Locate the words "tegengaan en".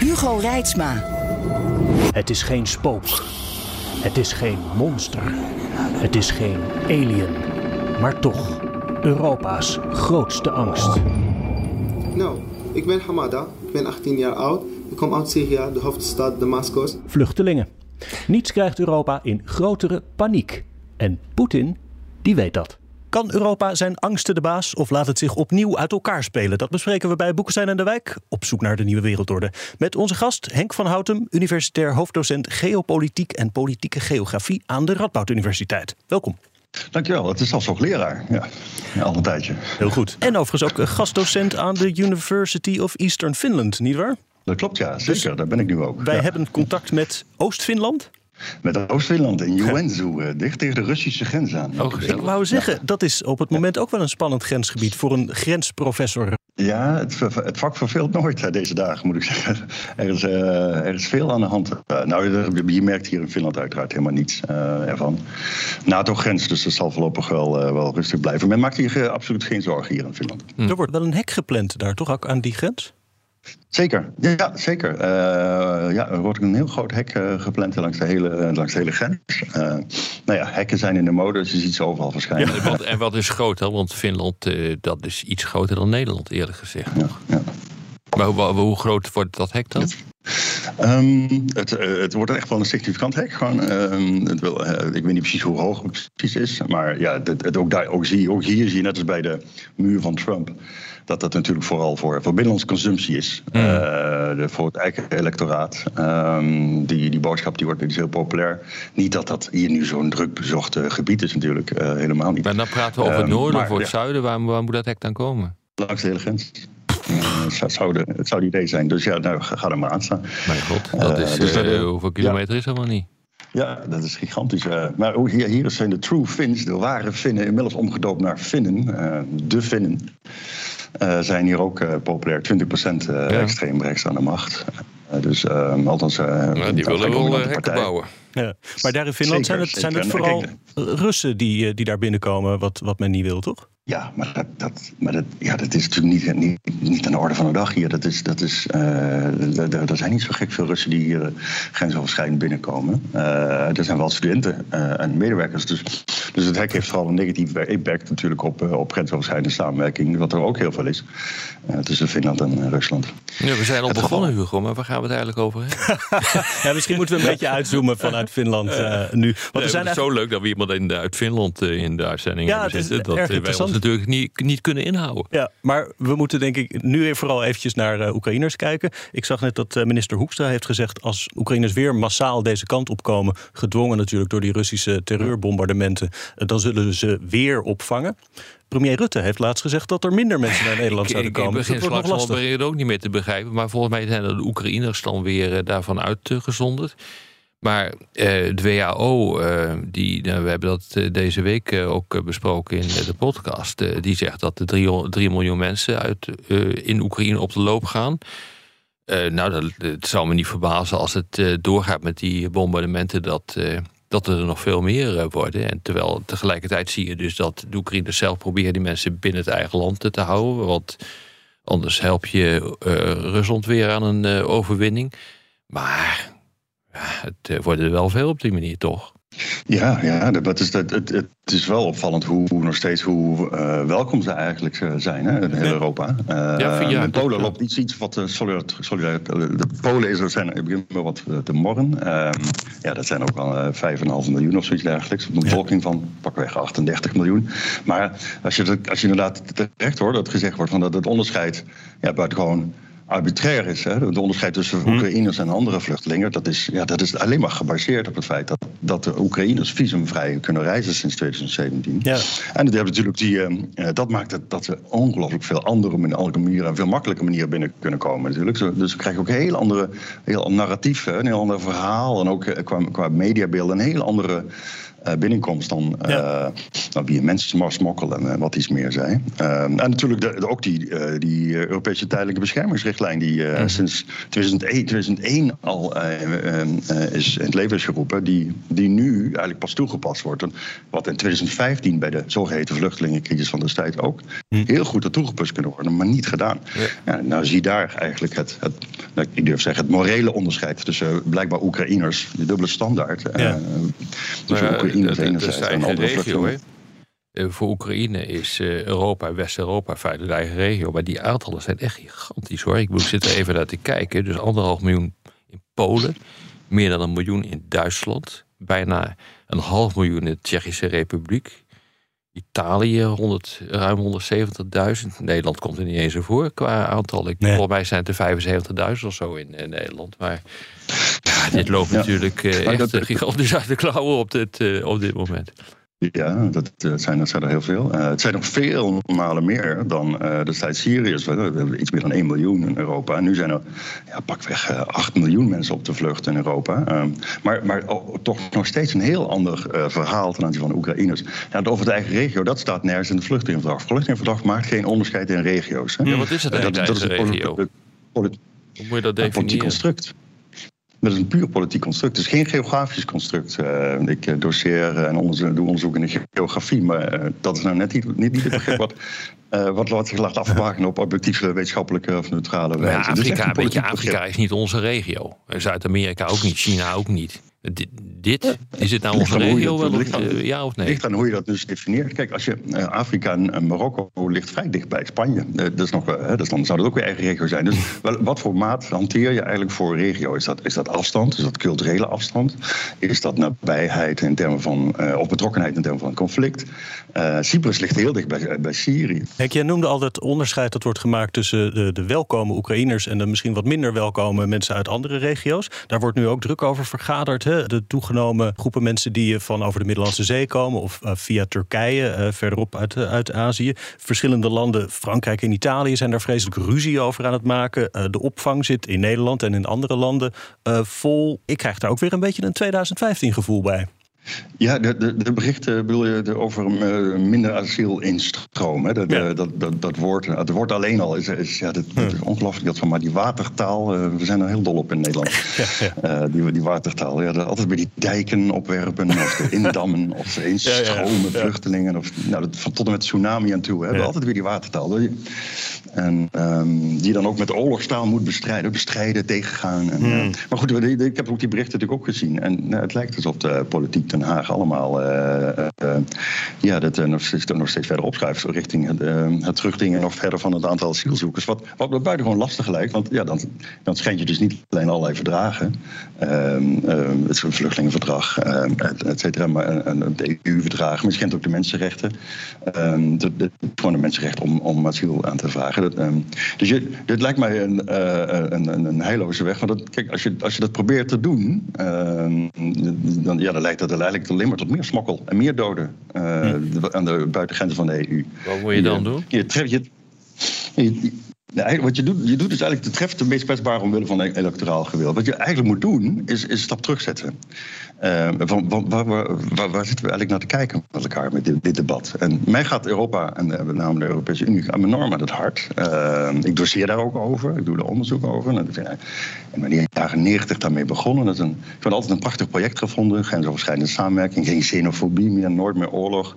449.26-449.98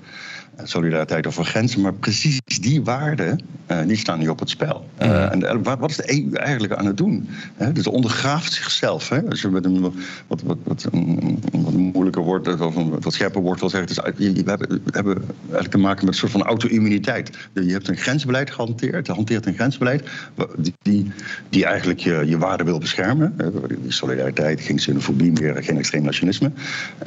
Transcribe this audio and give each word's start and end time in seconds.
solidariteit 0.63 1.27
over 1.27 1.45
grenzen. 1.45 1.81
Maar 1.81 1.93
precies 1.93 2.39
die 2.61 2.83
waarden, 2.83 3.39
uh, 3.71 3.79
die 3.85 3.97
staan 3.97 4.19
nu 4.19 4.27
op 4.27 4.39
het 4.39 4.49
spel. 4.49 4.89
Uh, 5.01 5.33
en 5.33 5.63
wat, 5.63 5.79
wat, 5.79 5.89
is 5.89 5.95
de 5.95 6.13
EU 6.13 6.33
eigenlijk 6.33 6.73
aan 6.73 6.85
het 6.85 6.97
doen? 6.97 7.29
He, 7.55 7.71
dus 7.71 7.87
ondergraaft 7.87 8.53
zichzelf. 8.53 9.09
Hè? 9.09 9.29
Als 9.29 9.41
je 9.41 9.49
met 9.49 9.65
een 9.65 9.81
wat, 10.27 10.41
wat, 10.41 10.57
wat, 10.63 10.87
een, 10.91 11.39
wat 11.51 11.73
moeilijker 11.73 12.23
woord 12.23 12.61
of 12.61 12.75
een 12.75 12.99
wat 12.99 13.13
scherper 13.13 13.41
woord 13.41 13.59
wil 13.59 13.69
zeggen. 13.69 13.87
Dus, 13.87 14.15
we, 14.17 14.49
hebben, 14.49 14.69
we 14.69 14.91
hebben 14.91 15.23
eigenlijk 15.41 15.71
te 15.71 15.77
maken 15.77 16.05
met 16.05 16.13
een 16.13 16.19
soort 16.19 16.31
van 16.31 16.43
auto-immuniteit. 16.43 17.37
Je 17.53 17.71
hebt 17.71 17.87
een 17.87 17.97
grensbeleid 17.97 18.51
gehanteerd. 18.51 19.07
Je 19.07 19.13
hanteert 19.13 19.45
een 19.45 19.53
grensbeleid 19.53 20.09
die, 20.57 20.73
die, 20.81 21.11
die 21.49 21.65
eigenlijk 21.65 21.99
je, 21.99 22.23
je 22.25 22.37
waarden 22.37 22.65
wil 22.65 22.79
beschermen. 22.79 23.35
Die 23.81 23.91
solidariteit, 23.91 24.61
geen 24.61 24.75
xenofobie 24.75 25.31
meer, 25.31 25.63
geen 25.63 25.77
extreem 25.77 26.03
nationalisme. 26.03 26.51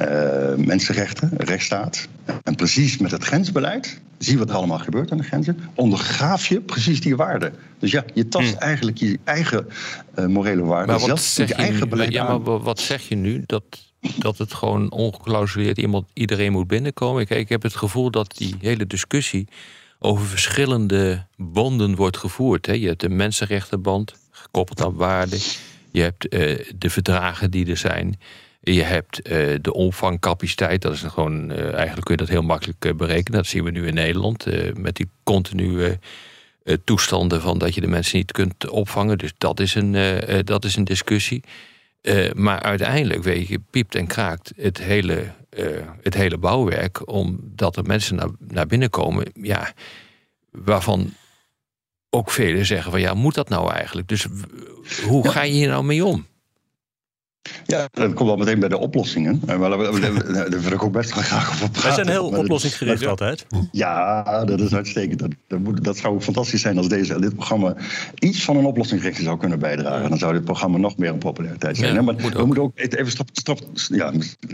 Uh, 0.01 0.65
mensenrechten, 0.65 1.31
rechtsstaat. 1.37 2.07
En 2.43 2.55
precies 2.55 2.97
met 2.97 3.11
het 3.11 3.25
grensbeleid, 3.33 4.01
zie 4.17 4.37
wat 4.37 4.49
er 4.49 4.55
allemaal 4.55 4.79
gebeurt 4.79 5.11
aan 5.11 5.17
de 5.17 5.23
grenzen, 5.23 5.59
ondergraaf 5.75 6.47
je 6.47 6.61
precies 6.61 7.01
die 7.01 7.15
waarden. 7.15 7.53
Dus 7.79 7.91
ja, 7.91 8.03
je 8.13 8.27
tast 8.27 8.49
hmm. 8.49 8.59
eigenlijk 8.59 8.97
je 8.97 9.19
eigen 9.23 9.67
uh, 10.19 10.25
morele 10.25 10.63
waarden, 10.63 10.99
zelfs 10.99 11.35
je, 11.35 11.47
je 11.47 11.53
eigen 11.53 11.89
beleid 11.89 12.11
Ja, 12.11 12.37
maar 12.37 12.59
wat 12.59 12.79
zeg 12.79 13.01
je 13.09 13.15
nu? 13.15 13.43
Dat, 13.45 13.63
dat 14.17 14.37
het 14.37 14.53
gewoon 14.53 14.91
ongeclausuleerd 14.91 15.77
iemand, 15.77 16.07
iedereen 16.13 16.51
moet 16.51 16.67
binnenkomen? 16.67 17.25
Kijk, 17.27 17.39
ik 17.39 17.49
heb 17.49 17.61
het 17.61 17.75
gevoel 17.75 18.11
dat 18.11 18.37
die 18.37 18.55
hele 18.59 18.87
discussie 18.87 19.47
over 19.99 20.25
verschillende 20.25 21.25
bonden 21.37 21.95
wordt 21.95 22.17
gevoerd. 22.17 22.65
Hè. 22.65 22.73
Je 22.73 22.87
hebt 22.87 23.01
de 23.01 23.09
mensenrechtenband, 23.09 24.13
gekoppeld 24.31 24.81
aan 24.81 24.95
waarden. 24.95 25.39
Je 25.91 26.01
hebt 26.01 26.33
uh, 26.33 26.59
de 26.75 26.89
verdragen 26.89 27.51
die 27.51 27.67
er 27.67 27.77
zijn. 27.77 28.19
Je 28.65 28.81
hebt 28.81 29.29
uh, 29.29 29.55
de 29.61 29.73
omvangcapaciteit, 29.73 30.81
dat 30.81 30.93
is 30.93 31.01
gewoon, 31.01 31.51
uh, 31.51 31.73
eigenlijk 31.73 32.05
kun 32.05 32.15
je 32.15 32.21
dat 32.21 32.29
heel 32.29 32.41
makkelijk 32.41 32.85
uh, 32.85 32.93
berekenen. 32.93 33.39
Dat 33.39 33.49
zien 33.49 33.63
we 33.63 33.71
nu 33.71 33.87
in 33.87 33.93
Nederland 33.93 34.45
met 34.77 34.95
die 34.95 35.09
continue 35.23 35.99
toestanden 36.83 37.41
van 37.41 37.57
dat 37.57 37.75
je 37.75 37.81
de 37.81 37.87
mensen 37.87 38.17
niet 38.17 38.31
kunt 38.31 38.69
opvangen. 38.69 39.17
Dus 39.17 39.33
dat 39.37 39.59
is 39.59 39.75
een, 39.75 39.95
dat 40.45 40.65
is 40.65 40.75
een 40.75 40.83
discussie. 40.83 41.43
maar 42.33 42.61
uiteindelijk, 42.61 43.23
weet 43.23 43.47
je, 43.47 43.59
piept 43.69 43.95
en 43.95 44.07
kraakt 44.07 44.53
het 44.55 44.77
hele, 44.77 45.23
het 46.01 46.13
hele 46.13 46.37
bouwwerk, 46.37 47.11
omdat 47.11 47.77
er 47.77 47.83
mensen 47.83 48.15
naar, 48.15 48.29
naar 48.39 48.67
binnen 48.67 48.89
komen, 48.89 49.25
ja, 49.33 49.73
waarvan 50.51 51.13
ook 52.09 52.31
velen 52.31 52.65
zeggen 52.65 52.91
van 52.91 53.01
ja, 53.01 53.13
moet 53.13 53.35
dat 53.35 53.49
nou 53.49 53.71
eigenlijk? 53.71 54.07
Dus 54.07 54.27
hoe 55.05 55.29
ga 55.29 55.41
je 55.41 55.51
hier 55.51 55.69
nou 55.69 55.83
mee 55.83 56.05
om? 56.05 56.25
Ja, 57.65 57.87
dat 57.91 58.13
komt 58.13 58.29
wel 58.29 58.37
meteen 58.37 58.59
bij 58.59 58.69
de 58.69 58.77
oplossingen. 58.77 59.41
Daar 59.45 59.59
wil 60.61 60.71
ik 60.71 60.83
ook 60.83 60.91
best 60.91 61.13
wel 61.13 61.23
graag 61.23 61.51
over 61.51 61.69
praten. 61.69 61.83
Wij 61.83 61.93
zijn 61.93 62.07
heel 62.07 62.27
oplossingsgericht 62.27 63.05
altijd. 63.05 63.45
Ja, 63.71 64.45
dat 64.45 64.59
is 64.59 64.73
uitstekend. 64.73 65.19
Dat, 65.19 65.31
dat, 65.47 65.59
moet, 65.59 65.83
dat 65.83 65.97
zou 65.97 66.21
fantastisch 66.21 66.61
zijn 66.61 66.77
als 66.77 66.87
deze, 66.87 67.19
dit 67.19 67.35
programma 67.35 67.75
iets 68.19 68.43
van 68.43 68.57
een 68.57 68.65
oplossingsgericht 68.65 69.21
zou 69.21 69.37
kunnen 69.37 69.59
bijdragen. 69.59 70.09
Dan 70.09 70.17
zou 70.17 70.33
dit 70.33 70.43
programma 70.43 70.77
nog 70.77 70.97
meer 70.97 71.09
een 71.09 71.17
populariteit 71.17 71.77
zijn. 71.77 72.05
maar 72.05 72.15
we 72.15 72.45
moeten 72.45 72.63
ook 72.63 72.71
even 72.75 73.11
stap, 73.11 73.29
stap, 73.31 73.59
ja, 73.87 74.11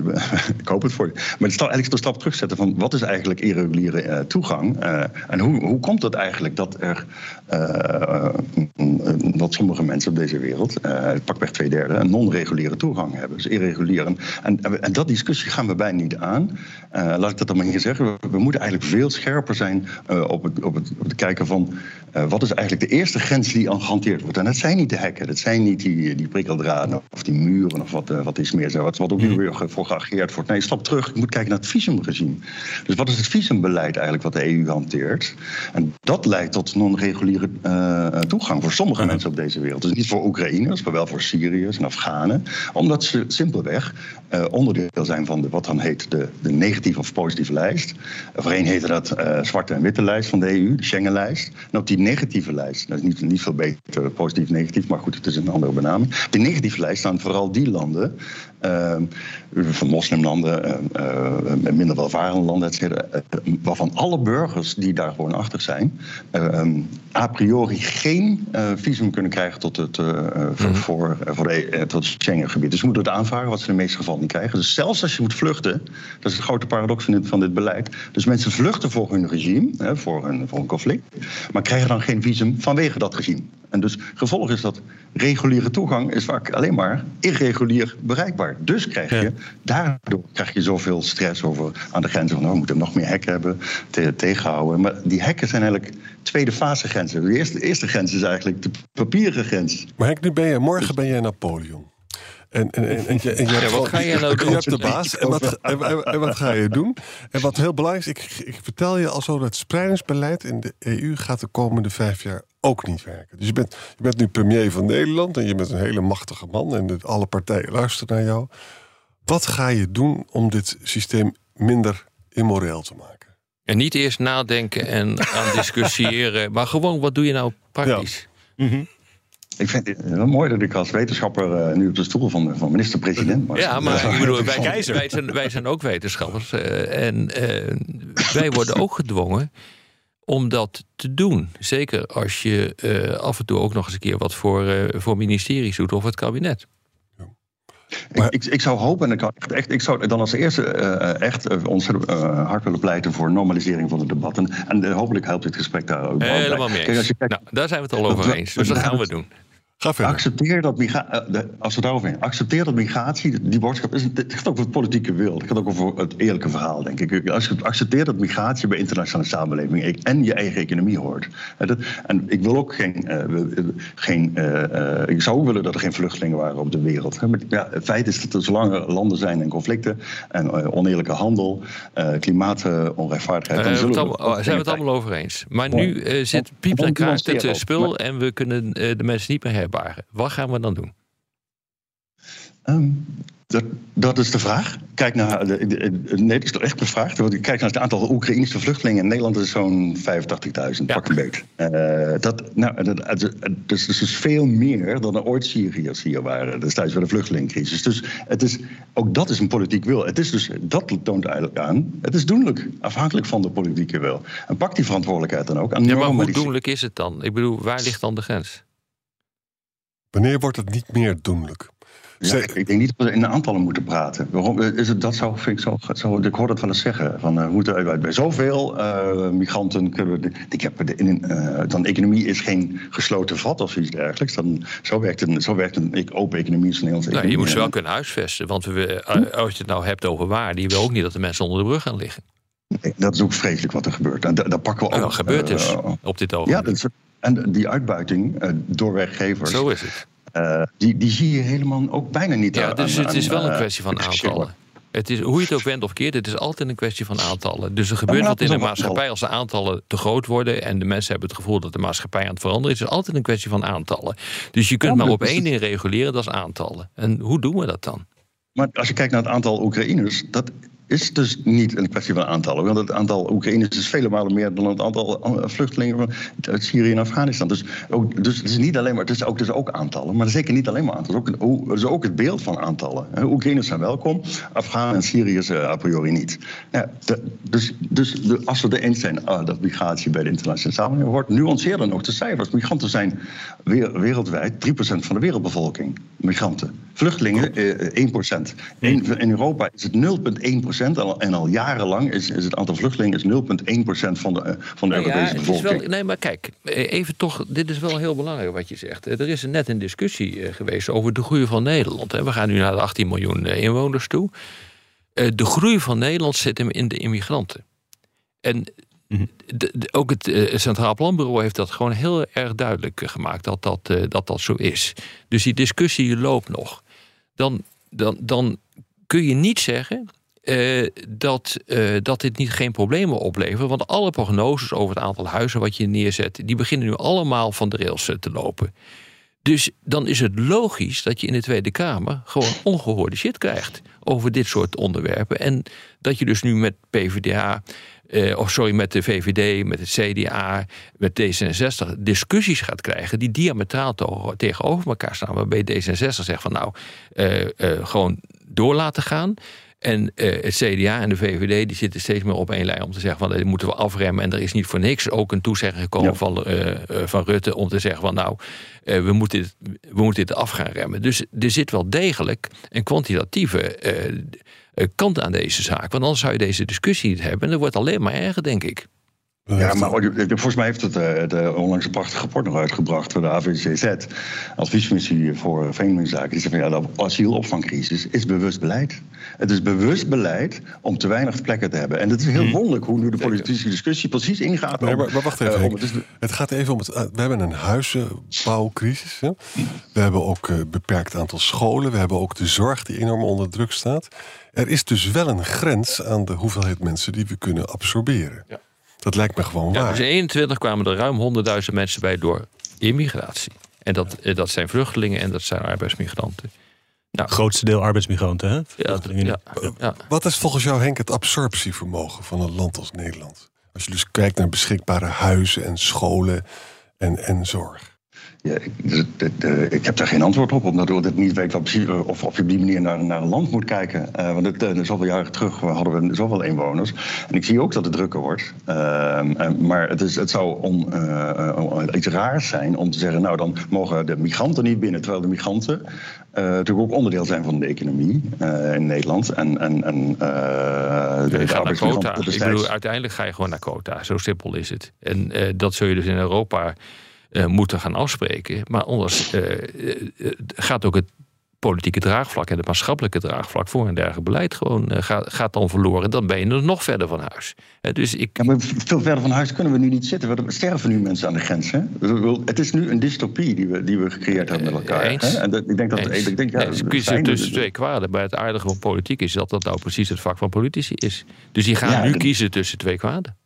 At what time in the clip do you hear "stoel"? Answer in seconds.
132.03-132.29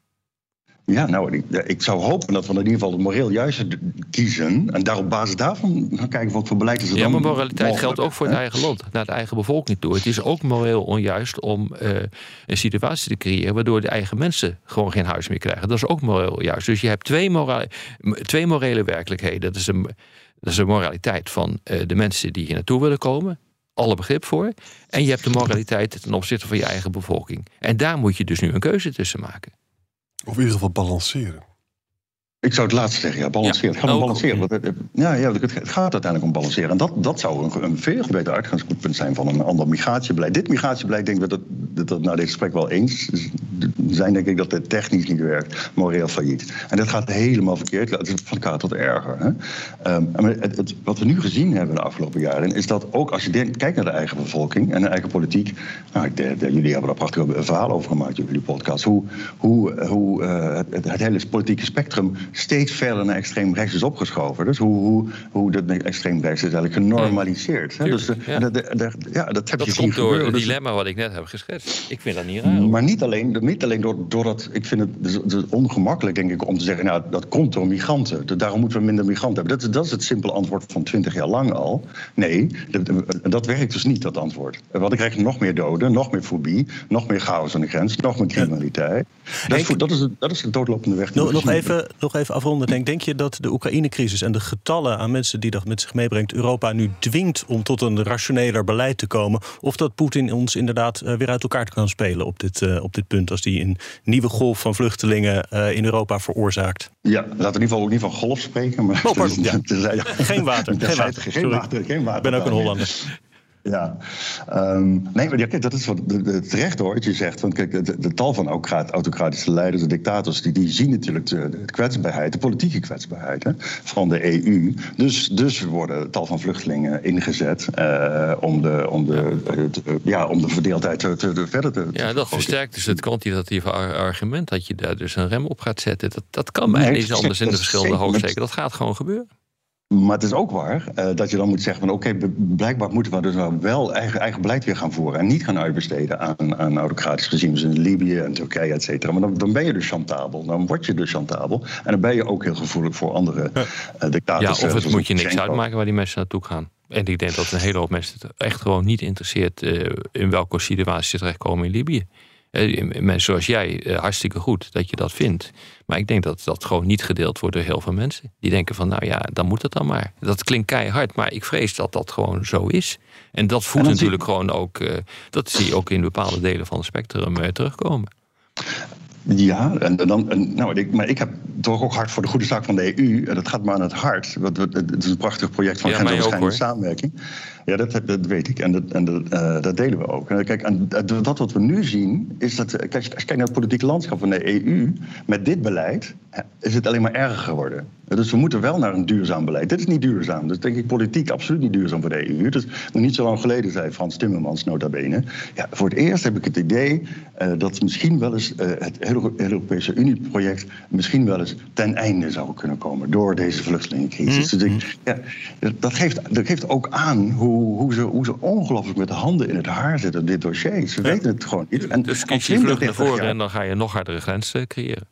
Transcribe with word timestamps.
Ja, 0.86 1.06
nou, 1.06 1.38
ik, 1.38 1.66
ik, 1.66 1.82
zou 1.82 2.02
hopen 2.02 2.34
dat 2.34 2.46
we 2.46 2.52
in 2.52 2.58
ieder 2.58 2.74
geval 2.74 2.92
het 2.92 3.02
moreel 3.02 3.30
juiste 3.30 3.68
kiezen. 4.10 4.70
En 4.70 4.84
daar 4.84 4.98
op 4.98 5.10
basis 5.10 5.36
daarvan 5.36 5.90
gaan 5.94 6.10
kijken 6.10 6.34
wat 6.34 6.48
voor 6.48 6.58
beleid 6.58 6.82
is 6.82 6.90
er 6.90 6.96
ja, 6.96 7.04
dan. 7.04 7.12
Ja, 7.12 7.20
maar 7.20 7.30
moraliteit 7.30 7.80
geldt 7.80 8.00
ook 8.00 8.12
voor 8.12 8.28
het 8.28 8.36
eigen 8.36 8.60
land, 8.60 8.84
naar 8.92 9.06
de 9.06 9.12
eigen 9.12 9.38
bevolking 9.38 9.78
toe. 9.80 9.96
Het 9.96 10.06
is 10.06 10.22
ook 10.22 10.42
moreel 10.42 10.84
onjuist 10.84 11.40
om 11.40 11.76
uh, 11.82 11.90
een 12.46 12.58
situatie 12.58 13.10
te 13.10 13.18
creëren 13.18 13.54
waardoor 13.54 13.82
de 13.82 13.88
eigen 13.88 14.18
mensen 14.18 14.60
gewoon 14.64 14.92
geen 14.92 15.06
huis 15.06 15.28
meer 15.28 15.38
krijgen. 15.38 15.68
Dat 15.68 15.78
is 15.78 15.88
ook 15.88 16.02
moreel 16.02 16.42
juist. 16.42 16.66
Dus 16.66 16.82
je 16.82 16.88
hebt 16.88 17.06
twee, 17.06 17.30
morale, 17.30 17.70
twee 18.22 18.48
morele 18.48 18.84
werkelijkheden. 18.84 19.42
Dat 19.42 19.56
is, 19.56 19.68
een, 19.68 19.84
dat 20.40 20.52
is 20.52 20.56
de 20.56 20.66
moraliteit 20.66 21.30
van 21.30 21.60
uh, 21.72 21.82
de 21.86 21.96
mensen 21.96 22.34
die 22.34 22.46
hier 22.46 22.56
naartoe 22.56 22.82
willen 22.82 22.98
komen 22.98 23.40
alle 23.74 23.96
begrip 23.96 24.26
voor. 24.26 24.54
En 24.90 25.04
je 25.04 25.10
hebt 25.10 25.24
de 25.24 25.30
moraliteit 25.30 26.02
ten 26.02 26.14
opzichte 26.14 26.48
van 26.48 26.58
je 26.58 26.66
eigen 26.66 26.92
bevolking. 26.92 27.48
En 27.60 27.78
daar 27.78 27.98
moet 27.98 28.18
je 28.18 28.24
dus 28.24 28.40
nu 28.40 28.54
een 28.54 28.60
keuze 28.60 28.94
tussen 28.94 29.20
maken. 29.20 29.52
Of 30.26 30.34
in 30.34 30.40
ieder 30.40 30.54
geval 30.54 30.72
balanceren. 30.72 31.44
Ik 32.44 32.54
zou 32.54 32.68
het 32.68 32.76
laatste 32.76 33.00
zeggen, 33.00 33.22
ja, 33.22 33.30
balanceren. 33.30 33.70
het 33.70 33.80
gaat 33.80 33.94
om 33.94 34.00
balanceren. 34.00 34.40
Want 34.40 34.52
het, 34.52 34.72
ja, 34.94 35.14
ja, 35.14 35.32
het 35.32 35.70
gaat 35.70 35.94
uiteindelijk 35.94 36.24
om 36.24 36.32
balanceren. 36.32 36.70
En 36.70 36.78
dat, 36.78 36.92
dat 36.96 37.20
zou 37.20 37.44
een, 37.44 37.64
een 37.64 37.78
veel 37.78 38.04
beter 38.10 38.34
uitgangspunt 38.34 38.96
zijn 38.96 39.16
van 39.16 39.28
een 39.28 39.42
ander 39.42 39.68
migratiebeleid. 39.68 40.34
Dit 40.34 40.48
migratiebeleid, 40.48 41.06
denk 41.06 41.24
ik 41.24 41.30
dat 41.30 41.40
dat, 41.74 41.88
dat 41.88 42.02
na 42.02 42.16
dit 42.16 42.26
gesprek 42.26 42.54
wel 42.54 42.70
eens 42.70 43.10
zijn, 43.90 44.14
denk 44.14 44.28
ik 44.28 44.38
dat 44.38 44.52
het 44.52 44.70
technisch 44.70 45.08
niet 45.08 45.20
werkt, 45.20 45.72
moreel 45.74 46.08
failliet. 46.08 46.54
En 46.70 46.78
dat 46.78 46.88
gaat 46.88 47.12
helemaal 47.12 47.56
verkeerd. 47.56 47.90
Het 47.90 48.08
is 48.08 48.22
van 48.24 48.38
elkaar 48.38 48.58
tot 48.58 48.74
erger. 48.74 49.18
Hè? 49.20 49.96
Um, 49.96 50.10
het, 50.16 50.58
het, 50.58 50.76
wat 50.84 51.00
we 51.00 51.06
nu 51.06 51.22
gezien 51.22 51.56
hebben 51.56 51.76
de 51.76 51.82
afgelopen 51.82 52.22
jaren, 52.22 52.52
is 52.52 52.68
dat 52.68 52.86
ook 52.92 53.12
als 53.12 53.24
je 53.24 53.30
denkt, 53.30 53.58
kijkt 53.58 53.76
naar 53.76 53.86
de 53.86 53.92
eigen 53.92 54.18
bevolking 54.18 54.74
en 54.74 54.82
de 54.82 54.88
eigen 54.88 55.10
politiek. 55.10 55.54
Nou, 55.94 56.14
de, 56.14 56.36
de, 56.38 56.54
jullie 56.54 56.72
hebben 56.72 56.88
daar 56.88 57.08
prachtig 57.10 57.26
verhaal 57.46 57.70
over 57.70 57.90
gemaakt 57.90 58.18
in 58.18 58.26
jullie 58.26 58.42
podcast. 58.42 58.84
Hoe, 58.84 59.04
hoe, 59.38 59.86
hoe 59.86 60.22
uh, 60.22 60.56
het, 60.56 60.86
het 60.88 61.02
hele 61.02 61.20
politieke 61.30 61.66
spectrum 61.66 62.16
steeds 62.38 62.72
verder 62.72 63.06
naar 63.06 63.16
extreem 63.16 63.56
rechts 63.56 63.76
is 63.76 63.84
opgeschoven. 63.84 64.46
Dus 64.46 64.58
hoe, 64.58 64.76
hoe, 64.78 65.10
hoe 65.32 65.52
dat 65.52 65.64
extreem 65.66 66.22
rechts 66.22 66.44
is 66.44 66.54
eigenlijk 66.54 66.74
genormaliseerd. 66.74 67.78
Hè? 67.78 67.90
Dus, 67.90 68.10
ja. 68.26 68.40
Dat, 68.40 68.54
dat, 68.54 68.96
ja, 69.12 69.26
dat 69.26 69.50
heb 69.50 69.60
dat 69.60 69.68
je 69.68 69.74
komt 69.76 69.96
door 69.96 70.20
het 70.20 70.34
dus- 70.34 70.42
dilemma 70.42 70.74
wat 70.74 70.86
ik 70.86 70.96
net 70.96 71.14
heb 71.14 71.26
geschetst. 71.26 71.86
Ik 71.90 72.02
vind 72.02 72.16
dat 72.16 72.26
niet 72.26 72.44
raar. 72.44 72.62
Maar 72.62 72.84
niet 72.84 73.04
alleen, 73.04 73.38
niet 73.40 73.64
alleen 73.64 73.82
door, 73.82 73.96
doordat... 74.08 74.50
Ik 74.52 74.66
vind 74.66 74.82
het 75.02 75.50
ongemakkelijk, 75.50 76.16
denk 76.16 76.32
ik, 76.32 76.48
om 76.48 76.58
te 76.58 76.64
zeggen... 76.64 76.86
nou, 76.86 77.02
dat 77.10 77.28
komt 77.28 77.54
door 77.54 77.68
migranten. 77.68 78.38
Daarom 78.38 78.60
moeten 78.60 78.80
we 78.80 78.86
minder 78.86 79.06
migranten 79.06 79.40
hebben. 79.40 79.60
Dat, 79.60 79.74
dat 79.74 79.86
is 79.86 79.92
het 79.92 80.04
simpele 80.04 80.34
antwoord 80.34 80.64
van 80.68 80.84
twintig 80.84 81.14
jaar 81.14 81.28
lang 81.28 81.52
al. 81.54 81.86
Nee, 82.14 82.48
dat, 82.70 82.92
dat 83.24 83.46
werkt 83.46 83.74
dus 83.74 83.84
niet, 83.84 84.02
dat 84.02 84.18
antwoord. 84.18 84.60
Want 84.72 84.92
ik 84.92 84.98
krijg 84.98 85.18
nog 85.18 85.40
meer 85.40 85.56
doden, 85.56 85.92
nog 85.92 86.12
meer 86.12 86.22
fobie... 86.22 86.68
nog 86.90 87.08
meer 87.08 87.20
chaos 87.20 87.56
aan 87.56 87.62
de 87.62 87.68
grens, 87.68 87.96
nog 87.96 88.20
meer 88.20 88.28
criminaliteit. 88.28 89.06
Dat, 89.48 89.60
is, 89.60 89.68
dat, 89.68 89.92
is, 89.92 90.08
dat 90.20 90.32
is 90.32 90.42
de 90.42 90.50
doodlopende 90.50 90.96
weg. 90.96 91.14
Nog, 91.14 91.32
nog, 91.32 91.50
even, 91.50 91.88
nog 92.00 92.16
even 92.16 92.23
afronden, 92.32 92.68
denk, 92.68 92.86
denk 92.86 93.02
je 93.02 93.16
dat 93.16 93.38
de 93.42 93.52
Oekraïne-crisis 93.52 94.22
en 94.22 94.32
de 94.32 94.40
getallen 94.40 94.98
aan 94.98 95.12
mensen 95.12 95.40
die 95.40 95.52
dat 95.52 95.66
met 95.66 95.82
zich 95.82 95.94
meebrengt, 95.94 96.34
Europa 96.34 96.72
nu 96.72 96.92
dwingt 97.00 97.46
om 97.48 97.64
tot 97.64 97.82
een 97.82 98.04
rationeler 98.04 98.64
beleid 98.64 98.98
te 98.98 99.08
komen? 99.08 99.42
Of 99.62 99.76
dat 99.76 99.96
Poetin 99.96 100.34
ons 100.34 100.56
inderdaad 100.56 101.02
uh, 101.06 101.14
weer 101.14 101.30
uit 101.30 101.44
elkaar 101.44 101.70
kan 101.70 101.90
spelen 101.90 102.26
op 102.26 102.40
dit, 102.40 102.62
uh, 102.62 102.84
op 102.84 102.94
dit 102.94 103.08
punt, 103.08 103.32
als 103.32 103.42
die 103.42 103.62
een 103.62 103.78
nieuwe 104.04 104.30
golf 104.30 104.60
van 104.60 104.76
vluchtelingen 104.76 105.48
uh, 105.54 105.72
in 105.76 105.86
Europa 105.86 106.20
veroorzaakt? 106.20 106.92
Ja, 107.02 107.22
laten 107.22 107.38
we 107.38 107.38
in 107.38 107.46
ieder 107.46 107.62
geval 107.62 107.82
ook 107.82 107.90
niet 107.90 108.00
van 108.00 108.12
golf 108.12 108.40
spreken. 108.40 108.86
Maar 108.86 109.02
oh, 109.06 109.14
pardon, 109.14 109.44
ja. 109.44 109.60
Geen 110.04 110.44
water. 110.44 110.76
Geen 110.80 110.98
water, 111.50 111.84
geen 111.86 112.04
water. 112.04 112.16
Ik 112.16 112.22
ben 112.22 112.34
ook 112.34 112.46
een 112.46 112.52
Hollander. 112.52 113.22
Ja, 113.64 113.98
um, 114.54 115.10
nee, 115.14 115.30
maar 115.30 115.38
ja, 115.38 115.46
kijk, 115.46 115.62
dat 115.62 115.74
is 115.74 115.86
wat 115.86 116.00
terecht 116.50 116.80
hoor, 116.80 116.94
wat 116.94 117.04
je 117.04 117.14
zegt. 117.14 117.42
Want 117.42 117.54
kijk, 117.54 117.86
de, 117.86 118.00
de 118.00 118.14
tal 118.14 118.34
van 118.34 118.48
autocratische 118.48 119.52
leiders, 119.52 119.82
de 119.82 119.88
dictators, 119.88 120.42
die, 120.42 120.52
die 120.52 120.70
zien 120.70 120.90
natuurlijk 120.90 121.26
de, 121.26 121.50
de 121.50 121.66
kwetsbaarheid, 121.66 122.32
de 122.32 122.38
politieke 122.38 122.80
kwetsbaarheid 122.80 123.44
hè, 123.44 123.52
van 123.84 124.10
de 124.10 124.46
EU. 124.46 124.74
Dus, 124.96 125.28
dus 125.28 125.62
worden 125.62 126.10
tal 126.12 126.26
van 126.26 126.40
vluchtelingen 126.40 127.04
ingezet 127.04 127.68
uh, 127.80 128.34
om, 128.40 128.62
de, 128.62 128.90
om, 128.90 129.06
de, 129.06 129.38
uh, 129.58 129.96
ja, 130.04 130.28
om 130.28 130.42
de 130.42 130.48
verdeeldheid 130.48 131.00
te, 131.00 131.16
te, 131.16 131.48
verder 131.48 131.72
te. 131.72 131.88
Ja, 131.92 132.14
dat 132.14 132.28
versterkt 132.28 132.74
dus 132.74 132.86
het 132.86 133.02
kwantitatieve 133.02 133.72
argument 133.72 134.50
dat 134.50 134.68
je 134.68 134.76
daar 134.76 134.98
dus 134.98 135.16
een 135.16 135.28
rem 135.28 135.46
op 135.46 135.60
gaat 135.60 135.82
zetten. 135.82 136.10
Dat, 136.10 136.24
dat 136.30 136.52
kan 136.52 136.72
mij 136.72 136.90
nee, 136.90 137.02
niet 137.02 137.14
anders 137.14 137.42
in 137.42 137.50
de 137.50 137.56
verschillende 137.56 137.96
hoofdsteken. 137.96 138.42
Dat 138.42 138.52
gaat 138.52 138.74
gewoon 138.74 138.96
gebeuren. 138.96 139.28
Maar 140.02 140.16
het 140.16 140.24
is 140.24 140.34
ook 140.34 140.52
waar 140.52 140.84
uh, 140.96 141.10
dat 141.16 141.30
je 141.30 141.38
dan 141.38 141.50
moet 141.50 141.62
zeggen: 141.62 141.88
van 141.88 141.96
oké, 141.96 142.10
okay, 142.10 142.30
blijkbaar 142.36 142.90
moeten 142.90 143.12
we 143.12 143.22
dus 143.22 143.36
wel 143.60 143.94
eigen, 143.94 144.20
eigen 144.20 144.42
beleid 144.42 144.66
weer 144.66 144.76
gaan 144.76 144.92
voeren. 144.92 145.20
En 145.20 145.28
niet 145.28 145.44
gaan 145.44 145.58
uitbesteden 145.58 146.20
aan, 146.20 146.56
aan 146.58 146.78
autocratische 146.78 147.30
regimes 147.30 147.62
in 147.62 147.80
Libië 147.80 148.18
en 148.18 148.34
Turkije, 148.34 148.74
et 148.74 148.84
cetera. 148.84 149.12
Maar 149.12 149.22
dan, 149.22 149.34
dan, 149.34 149.54
ben 149.54 149.66
je 149.66 149.74
dus 149.74 149.88
chantabel. 149.88 150.46
Dan 150.46 150.68
word 150.68 150.86
je 150.86 150.94
dus 150.94 151.12
chantabel. 151.12 151.66
En 151.84 151.92
dan 151.92 152.00
ben 152.00 152.16
je 152.16 152.28
ook 152.28 152.44
heel 152.44 152.56
gevoelig 152.56 152.96
voor 152.96 153.12
andere 153.12 153.52
uh, 153.54 154.12
dictators. 154.12 154.60
Ja, 154.60 154.68
of 154.68 154.74
het 154.74 154.92
moet 154.92 155.08
je 155.08 155.14
niks 155.14 155.38
uitmaken 155.38 155.76
waar 155.76 155.86
die 155.86 155.94
mensen 155.94 156.20
naartoe 156.20 156.46
gaan. 156.46 156.70
En 156.88 157.06
ik 157.06 157.18
denk 157.18 157.36
dat 157.36 157.52
een 157.52 157.60
hele 157.60 157.78
hoop 157.78 157.90
mensen 157.90 158.18
het 158.22 158.32
echt 158.38 158.62
gewoon 158.62 158.86
niet 158.86 159.02
interesseert 159.02 159.62
uh, 159.62 159.90
in 160.12 160.30
welke 160.30 160.60
situatie 160.60 161.10
ze 161.10 161.18
terechtkomen 161.18 161.66
in 161.66 161.72
Libië. 161.72 162.06
Mensen 163.00 163.20
zoals 163.20 163.46
jij, 163.46 163.98
hartstikke 164.00 164.40
goed 164.40 164.74
dat 164.74 164.90
je 164.90 164.96
dat 164.96 165.12
vindt. 165.12 165.52
Maar 165.86 165.98
ik 165.98 166.08
denk 166.08 166.24
dat 166.24 166.42
dat 166.44 166.66
gewoon 166.66 166.86
niet 166.86 167.04
gedeeld 167.04 167.40
wordt 167.40 167.56
door 167.56 167.66
heel 167.66 167.82
veel 167.82 167.94
mensen. 167.94 168.34
Die 168.40 168.50
denken 168.50 168.76
van, 168.76 168.88
nou 168.88 169.06
ja, 169.06 169.22
dan 169.34 169.46
moet 169.46 169.62
het 169.62 169.72
dan 169.72 169.86
maar. 169.86 170.14
Dat 170.20 170.44
klinkt 170.44 170.66
keihard, 170.66 171.16
maar 171.16 171.34
ik 171.34 171.46
vrees 171.46 171.76
dat 171.76 171.92
dat 171.92 172.12
gewoon 172.12 172.46
zo 172.46 172.68
is. 172.68 172.98
En 173.32 173.48
dat 173.48 173.64
voelt 173.64 173.86
natuurlijk 173.86 174.24
gewoon 174.24 174.52
ook, 174.52 174.80
uh, 174.80 174.94
dat 175.30 175.50
zie 175.50 175.66
je 175.66 175.76
ook 175.76 175.90
in 175.90 176.02
bepaalde 176.02 176.40
delen 176.40 176.66
van 176.66 176.78
het 176.78 176.86
spectrum 176.86 177.54
terugkomen. 177.54 178.08
Ja, 179.24 179.74
en, 179.80 179.96
dan, 179.96 180.30
en, 180.30 180.56
nou, 180.56 180.80
ik, 180.80 180.92
maar 180.92 181.08
ik 181.08 181.18
heb 181.18 181.30
toch 181.62 181.82
ook 181.82 181.94
hard 181.94 182.12
voor 182.12 182.24
de 182.24 182.30
goede 182.30 182.46
zaak 182.46 182.66
van 182.66 182.76
de 182.76 183.00
EU. 183.00 183.26
En 183.26 183.36
dat 183.36 183.48
gaat 183.48 183.64
maar 183.64 183.76
aan 183.76 183.82
het 183.82 183.94
hart. 183.94 184.38
Het 184.44 185.04
is 185.04 185.10
een 185.10 185.18
prachtig 185.18 185.52
project 185.52 185.82
van 185.82 185.90
ja, 185.90 185.96
grensoverschrijdende 185.96 186.52
samenwerking. 186.56 187.22
Ja, 187.66 187.76
dat, 187.76 188.02
dat 188.06 188.26
weet 188.26 188.48
ik 188.48 188.60
en 188.60 188.72
dat, 188.72 188.84
en 188.92 189.06
dat, 189.06 189.22
uh, 189.34 189.62
dat 189.62 189.78
delen 189.78 189.98
we 189.98 190.08
ook. 190.08 190.28
Kijk, 190.28 190.62
en 190.62 190.88
dat 191.22 191.38
wat 191.38 191.52
we 191.52 191.60
nu 191.60 191.84
zien, 191.84 192.36
is 192.38 192.56
dat. 192.56 192.76
Kijk, 192.76 192.96
als 192.96 193.06
je 193.06 193.12
kijkt 193.12 193.36
naar 193.36 193.46
het 193.46 193.54
politieke 193.54 193.86
landschap 193.86 194.20
van 194.20 194.30
de 194.30 194.48
EU, 194.48 194.94
met 195.26 195.46
dit 195.46 195.62
beleid 195.62 196.16
is 196.60 196.74
het 196.74 196.88
alleen 196.88 197.02
maar 197.02 197.14
erger 197.14 197.38
geworden. 197.38 197.88
Dus 198.06 198.32
we 198.32 198.38
moeten 198.38 198.62
wel 198.62 198.78
naar 198.78 198.94
een 198.94 199.06
duurzaam 199.06 199.46
beleid. 199.46 199.70
Dit 199.70 199.80
is 199.80 199.86
niet 199.86 200.02
duurzaam. 200.02 200.48
Dus 200.48 200.60
denk 200.60 200.76
ik 200.76 200.88
politiek 200.88 201.30
absoluut 201.30 201.62
niet 201.62 201.74
duurzaam 201.74 202.02
voor 202.02 202.10
de 202.10 202.30
EU. 202.30 202.50
Dus 202.50 202.66
nog 202.66 203.02
niet 203.02 203.16
zo 203.16 203.24
lang 203.24 203.40
geleden 203.40 203.72
zei 203.72 203.92
Frans 203.92 204.18
Timmermans 204.18 204.64
nota 204.64 204.90
bene. 204.90 205.24
Ja, 205.56 205.68
voor 205.72 205.90
het 205.90 205.98
eerst 205.98 206.24
heb 206.24 206.38
ik 206.38 206.46
het 206.46 206.58
idee 206.58 207.02
uh, 207.42 207.52
dat 207.58 207.82
misschien 207.82 208.20
wel 208.20 208.34
eens 208.34 208.54
uh, 208.60 208.66
het 208.80 208.98
hele 209.00 209.32
Europese 209.38 209.94
Unie-project 209.94 210.66
misschien 210.90 211.26
wel 211.26 211.40
eens 211.40 211.56
ten 211.74 211.96
einde 211.96 212.32
zou 212.32 212.54
kunnen 212.54 212.78
komen 212.78 213.12
door 213.12 213.36
deze 213.36 213.64
vluchtelingencrisis. 213.64 214.54
Mm. 214.54 214.60
Dus 214.60 214.72
ik, 214.72 214.98
ja, 215.04 215.18
dat, 215.80 215.94
geeft, 215.94 216.36
dat 216.36 216.46
geeft 216.46 216.70
ook 216.70 216.88
aan 216.90 217.32
hoe, 217.32 217.53
hoe 217.54 217.94
ze, 217.94 218.02
hoe 218.02 218.26
ze 218.26 218.40
ongelooflijk 218.40 218.98
met 218.98 219.08
de 219.08 219.14
handen 219.14 219.50
in 219.50 219.56
het 219.56 219.66
haar 219.66 220.00
zitten 220.00 220.22
op 220.22 220.28
dit 220.28 220.42
dossier. 220.42 220.88
Ze 220.88 221.02
ja. 221.02 221.10
weten 221.10 221.34
het 221.34 221.46
gewoon 221.46 221.68
niet. 221.70 221.88
En 221.88 222.02
dus 222.02 222.26
kies 222.26 222.48
je 222.48 222.60
vlucht 222.60 222.80
naar 222.80 222.94
voren 222.94 223.28
en 223.28 223.38
dan 223.38 223.50
ga 223.50 223.62
je 223.62 223.76
nog 223.76 223.92
hardere 223.92 224.20
grenzen 224.20 224.68
creëren. 224.68 225.08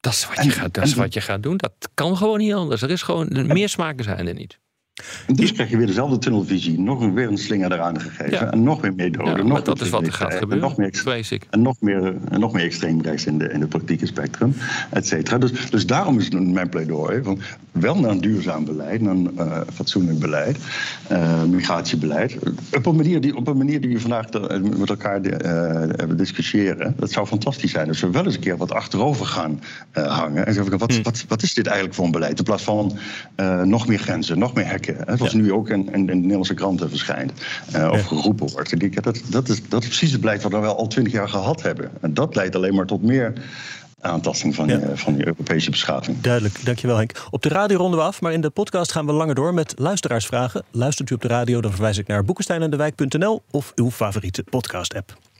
Dat 0.00 0.12
is 0.12 0.28
wat 0.28 0.44
je, 0.44 0.50
gaat, 0.50 0.74
dat 0.74 0.84
is 0.84 0.94
wat 0.94 1.14
je 1.14 1.20
gaat 1.20 1.42
doen. 1.42 1.56
Dat 1.56 1.72
kan 1.94 2.16
gewoon 2.16 2.38
niet 2.38 2.52
anders. 2.52 2.82
Er 2.82 2.90
is 2.90 3.02
gewoon, 3.02 3.46
meer 3.46 3.68
smaken 3.68 4.04
zijn 4.04 4.28
er 4.28 4.34
niet. 4.34 4.58
En 5.26 5.34
dus 5.34 5.52
krijg 5.52 5.70
je 5.70 5.76
weer 5.76 5.86
dezelfde 5.86 6.18
tunnelvisie. 6.18 6.80
Nog 6.80 7.00
een, 7.00 7.14
weer 7.14 7.28
een 7.28 7.38
slinger 7.38 7.72
eraan 7.72 8.00
gegeven. 8.00 8.52
En 8.52 8.62
nog 8.62 8.82
meer 8.82 8.94
meedoden. 8.94 9.36
Ja, 9.36 9.42
nog 9.42 9.62
dat 9.62 9.80
is 9.80 9.90
wat 9.90 10.06
er 10.06 10.12
gaat 10.12 10.32
gebeuren. 10.32 10.56
En 10.56 10.68
nog 10.68 10.76
meer, 10.76 10.90
vrees 10.92 11.30
ik. 11.30 11.46
En 11.50 11.62
nog 11.62 11.76
meer, 11.80 12.14
en 12.30 12.40
nog 12.40 12.52
meer 12.52 12.64
extreem 12.64 13.00
rechts 13.00 13.26
in 13.26 13.38
de, 13.38 13.48
in 13.48 13.60
de 13.60 13.66
politieke 13.66 14.06
spectrum. 14.06 14.54
Et 14.90 15.06
cetera. 15.06 15.38
Dus, 15.38 15.70
dus 15.70 15.86
daarom 15.86 16.18
is 16.18 16.30
mijn 16.30 16.68
pleidooi. 16.68 17.22
Van 17.22 17.40
wel 17.72 17.98
naar 18.00 18.10
een 18.10 18.20
duurzaam 18.20 18.64
beleid. 18.64 19.00
Naar 19.00 19.14
een 19.14 19.30
uh, 19.38 19.60
fatsoenlijk 19.72 20.18
beleid. 20.18 20.58
Uh, 21.12 21.42
migratiebeleid. 21.42 22.38
Op 22.72 22.86
een, 22.86 22.96
manier 22.96 23.20
die, 23.20 23.36
op 23.36 23.48
een 23.48 23.56
manier 23.56 23.80
die 23.80 23.90
we 23.94 24.00
vandaag 24.00 24.26
met 24.78 24.88
elkaar 24.88 25.20
uh, 25.20 26.16
discussiëren. 26.16 26.94
Dat 26.96 27.10
zou 27.10 27.26
fantastisch 27.26 27.70
zijn. 27.70 27.86
Dus 27.86 28.00
we 28.00 28.10
wel 28.10 28.24
eens 28.24 28.34
een 28.34 28.40
keer 28.40 28.56
wat 28.56 28.72
achterover 28.72 29.26
gaan 29.26 29.60
hangen. 29.92 30.46
En 30.46 30.54
zeggen, 30.54 30.78
wat, 30.78 30.94
hm. 30.94 31.02
wat, 31.02 31.24
wat 31.28 31.42
is 31.42 31.54
dit 31.54 31.66
eigenlijk 31.66 31.96
voor 31.96 32.04
een 32.04 32.10
beleid? 32.10 32.38
In 32.38 32.44
plaats 32.44 32.62
van 32.62 32.98
nog 33.64 33.86
meer 33.86 33.98
grenzen, 33.98 34.38
nog 34.38 34.54
meer 34.54 34.66
hekken 34.66 34.82
Hè, 34.86 35.16
zoals 35.16 35.34
nu 35.34 35.52
ook 35.52 35.68
in, 35.68 35.92
in, 35.92 36.06
de 36.06 36.14
Nederlandse 36.14 36.54
kranten 36.54 36.88
verschijnt. 36.88 37.32
Uh, 37.76 37.88
of 37.92 38.06
geroepen 38.06 38.50
wordt. 38.50 38.78
Die, 38.78 39.00
dat, 39.00 39.22
dat, 39.30 39.48
is, 39.48 39.68
dat 39.68 39.82
is 39.82 39.88
precies 39.88 40.12
het 40.12 40.20
beleid 40.20 40.42
wat 40.42 40.52
we 40.52 40.58
wel 40.58 40.76
al 40.76 40.86
twintig 40.86 41.12
jaar 41.12 41.28
gehad 41.28 41.62
hebben. 41.62 41.90
En 42.00 42.14
dat 42.14 42.34
leidt 42.34 42.56
alleen 42.56 42.74
maar 42.74 42.86
tot 42.86 43.02
meer 43.02 43.32
aantasting 44.00 44.54
van, 44.54 44.68
ja. 44.68 44.78
je, 44.78 44.96
van 44.96 45.16
je 45.16 45.26
Europese 45.26 45.70
beschaving. 45.70 46.20
Duidelijk, 46.20 46.64
dankjewel 46.64 46.96
Henk. 46.96 47.26
Op 47.30 47.42
de 47.42 47.48
radio 47.48 47.76
ronden 47.76 47.98
we 47.98 48.04
af, 48.04 48.20
maar 48.20 48.32
in 48.32 48.40
de 48.40 48.50
podcast 48.50 48.92
gaan 48.92 49.06
we 49.06 49.12
langer 49.12 49.34
door 49.34 49.54
met 49.54 49.74
luisteraarsvragen. 49.76 50.64
Luistert 50.70 51.10
u 51.10 51.14
op 51.14 51.20
de 51.20 51.28
radio, 51.28 51.60
dan 51.60 51.72
verwijs 51.72 51.98
ik 51.98 52.06
naar 52.06 52.24
boekensteinendewijk.nl 52.24 53.42
of 53.50 53.72
uw 53.74 53.90
favoriete 53.90 54.42
podcast-app. 54.42 55.33